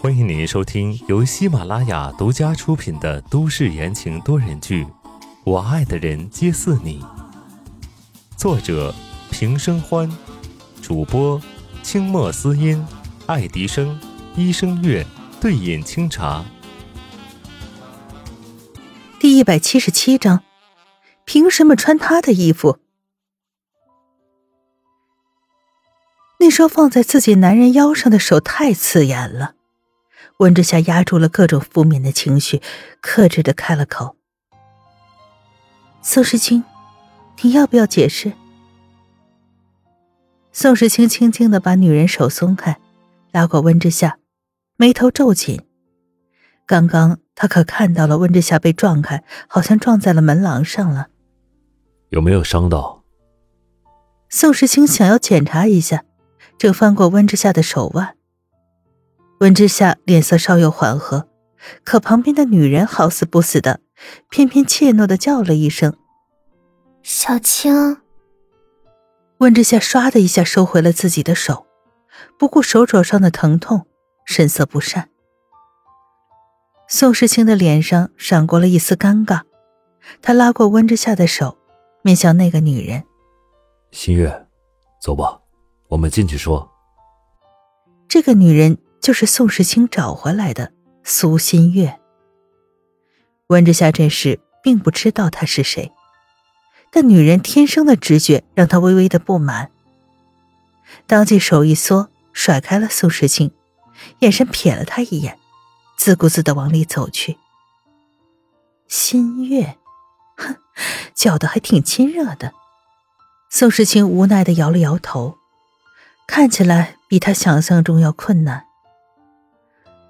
[0.00, 4.84] 欢迎您收听由喜马拉雅独家出品的都市言情多人剧
[5.44, 7.00] 《我爱的人皆似你》，
[8.36, 8.92] 作者
[9.30, 10.10] 平生欢，
[10.82, 11.40] 主播
[11.84, 12.84] 清墨思音、
[13.26, 13.96] 爱迪生、
[14.34, 15.06] 一生月、
[15.40, 16.44] 对饮清茶。
[19.20, 20.42] 第一百七十七章，
[21.24, 22.80] 凭什么穿他的衣服？
[26.44, 29.54] 那双放在自己男人腰上的手太刺眼了。
[30.40, 32.60] 温之夏压住了各种负面的情绪，
[33.00, 34.16] 克制的开了口
[36.04, 36.62] ：“宋时清，
[37.40, 38.34] 你要不要解释？”
[40.52, 42.78] 宋时清轻轻的把女人手松开，
[43.32, 44.18] 拉过温之夏，
[44.76, 45.62] 眉头皱紧。
[46.66, 51.06] 刚刚他可看到了温之夏被撞开，好像撞在了门廊上了。
[52.10, 53.02] 有没有伤到？
[54.28, 56.04] 宋时清想要检查一下，
[56.58, 58.16] 正翻过温之夏的手腕。
[59.40, 61.28] 温之夏脸色稍有缓和，
[61.82, 63.80] 可旁边的女人好死不死的，
[64.30, 65.96] 偏偏怯懦的叫了一声
[67.02, 67.98] ：“小青。”
[69.38, 71.66] 温之夏唰的一下收回了自己的手，
[72.38, 73.86] 不顾手肘上的疼痛，
[74.24, 75.10] 神色不善。
[76.88, 79.42] 宋时清的脸上闪过了一丝尴尬，
[80.22, 81.58] 他拉过温之夏的手，
[82.02, 83.04] 面向那个女人
[83.90, 84.46] ：“新月，
[85.02, 85.40] 走吧，
[85.88, 86.70] 我们进去说。”
[88.08, 88.78] 这个女人。
[89.04, 92.00] 就是宋时清找回来的苏新月。
[93.48, 95.92] 温之夏这时并不知道她是谁，
[96.90, 99.70] 但女人天生的直觉让她微微的不满，
[101.06, 103.52] 当即手一缩，甩开了宋时清，
[104.20, 105.38] 眼神瞥了他一眼，
[105.98, 107.36] 自顾自的往里走去。
[108.88, 109.76] 新月，
[110.38, 110.56] 哼，
[111.12, 112.54] 叫的还挺亲热的。
[113.50, 115.36] 宋时清无奈的摇了摇头，
[116.26, 118.64] 看起来比他想象中要困难。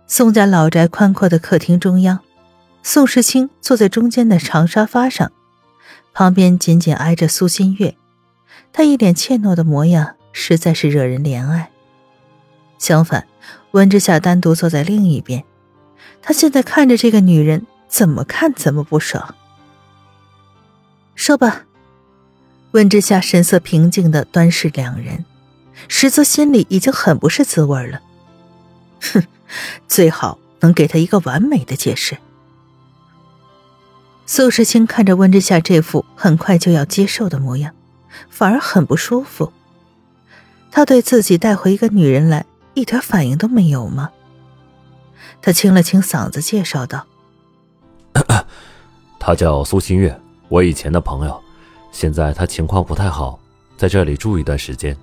[0.07, 2.21] 宋家老宅宽阔的客厅中央，
[2.83, 5.33] 宋时清坐在中间的长沙发上，
[6.13, 7.97] 旁边紧紧挨着苏新月。
[8.73, 11.71] 他一脸怯懦的模样，实在是惹人怜爱。
[12.79, 13.27] 相反，
[13.71, 15.45] 温之夏单独坐在另一边，
[16.21, 19.35] 他现在看着这个女人，怎么看怎么不爽。
[21.15, 21.65] 说吧，
[22.73, 25.25] 温之夏神色平静的端视两人，
[25.89, 28.01] 实则心里已经很不是滋味了。
[29.01, 29.25] 哼。
[29.87, 32.19] 最好能给他一个完美的解释。
[34.27, 37.73] 苏时清看着温之夏这副很快就要接受的模样，
[38.29, 39.53] 反而很不舒服。
[40.73, 44.11] 他对自己带回一个女人来，一点反应都没有吗？
[45.41, 47.07] 他清了清嗓子，介绍道
[49.21, 51.41] ：“她叫苏新月，我以前的朋友，
[51.93, 53.39] 现在她情况不太好，
[53.77, 54.97] 在这里住一段时间。”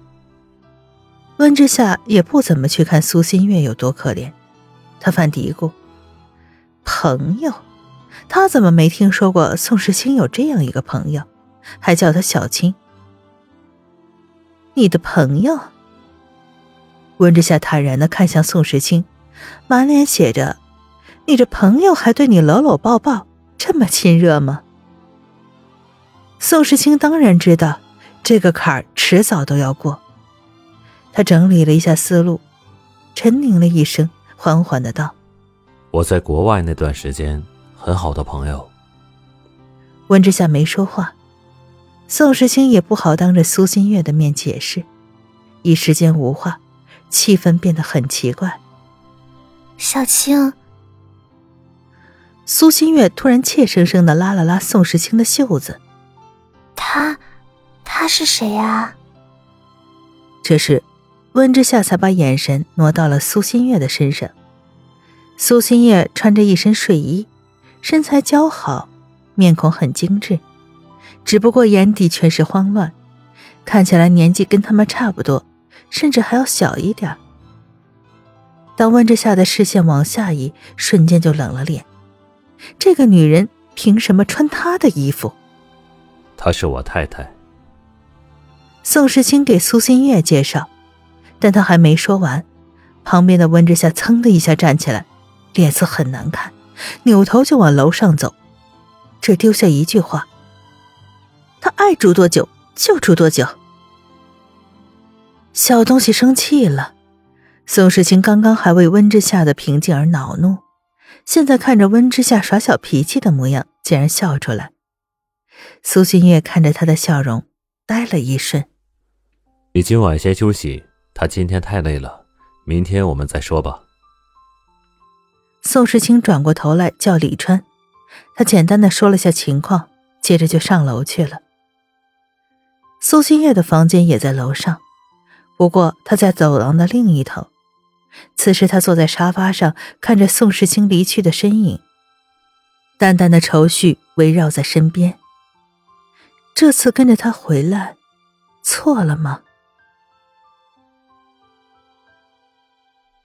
[1.42, 4.32] 温之夏也不怎么去看苏新月有多可怜。
[5.00, 5.72] 他犯嘀咕
[6.86, 7.52] ：“朋友，
[8.30, 11.24] 他怎么没听说过宋时清有这样一个朋友，
[11.80, 12.76] 还叫他小青？
[14.76, 15.60] 你的朋友？”
[17.18, 19.04] 温之夏坦然的看向宋时清，
[19.66, 20.58] 满脸写着
[21.26, 23.26] ：“你这朋友还对你搂搂抱抱，
[23.58, 24.62] 这么亲热吗？”
[26.38, 27.80] 宋时清当然知道
[28.22, 30.01] 这个坎儿迟早都要过，
[31.14, 32.40] 他整理了一下思路，
[33.16, 34.10] 沉凝了一声。
[34.38, 35.14] 缓缓的道
[35.92, 37.44] ：“我在国外那段时间，
[37.78, 38.68] 很好的朋友。”
[40.10, 41.14] 温之夏没说话，
[42.08, 44.84] 宋时清也不好当着苏新月的面解释，
[45.62, 46.60] 一时间无话，
[47.08, 48.60] 气氛变得很奇怪。
[49.78, 50.54] 小青，
[52.48, 55.80] 苏新月突然怯生生的拉了拉宋时清的袖子
[56.76, 57.20] ：“他，
[57.84, 58.96] 他是谁啊？”
[60.44, 60.82] 这时。
[61.34, 64.30] 温之夏才把眼神挪到了苏新月的身上。
[65.38, 67.26] 苏新月穿着一身睡衣，
[67.82, 68.90] 身材姣好，
[69.36, 70.40] 面孔很精致，
[71.24, 72.92] 只不过眼底全是慌乱，
[73.64, 75.46] 看起来年纪跟他们差不多，
[75.90, 77.16] 甚至还要小一点。
[78.76, 81.86] 当温之夏的视线往下移，瞬间就冷了脸。
[82.78, 85.34] 这个女人凭什么穿他的衣服？
[86.36, 87.32] 她是我太太。
[88.84, 90.68] 宋时清给苏新月介绍。
[91.42, 92.46] 但他还没说完，
[93.04, 95.06] 旁边的温之夏噌的一下站起来，
[95.56, 96.54] 脸色很难看，
[97.04, 98.36] 扭头就往楼上走，
[99.20, 100.28] 只丢下一句话
[101.60, 103.48] ：“他爱住多久就住多久。”
[105.52, 106.94] 小东西生气了。
[107.66, 110.60] 宋时清刚刚还为温之夏的平静而恼怒，
[111.26, 114.72] 现在看着温之夏耍小脾气的模样，竟然笑出来。
[115.82, 117.46] 苏新月看着他的笑容，
[117.88, 118.66] 呆了一瞬
[119.74, 120.84] ：“你今晚先休息。”
[121.14, 122.26] 他今天太累了，
[122.66, 123.82] 明天我们再说吧。
[125.62, 127.64] 宋时清转过头来叫李川，
[128.36, 129.90] 他简单的说了下情况，
[130.22, 131.40] 接着就上楼去了。
[133.00, 134.80] 苏新月的房间也在楼上，
[135.58, 137.48] 不过他在走廊的另一头。
[138.36, 141.80] 此时他坐在沙发上，看着宋时清离去的身影，
[142.98, 145.18] 淡淡的愁绪围绕在身边。
[146.54, 147.96] 这次跟着他回来，
[148.64, 149.42] 错了吗？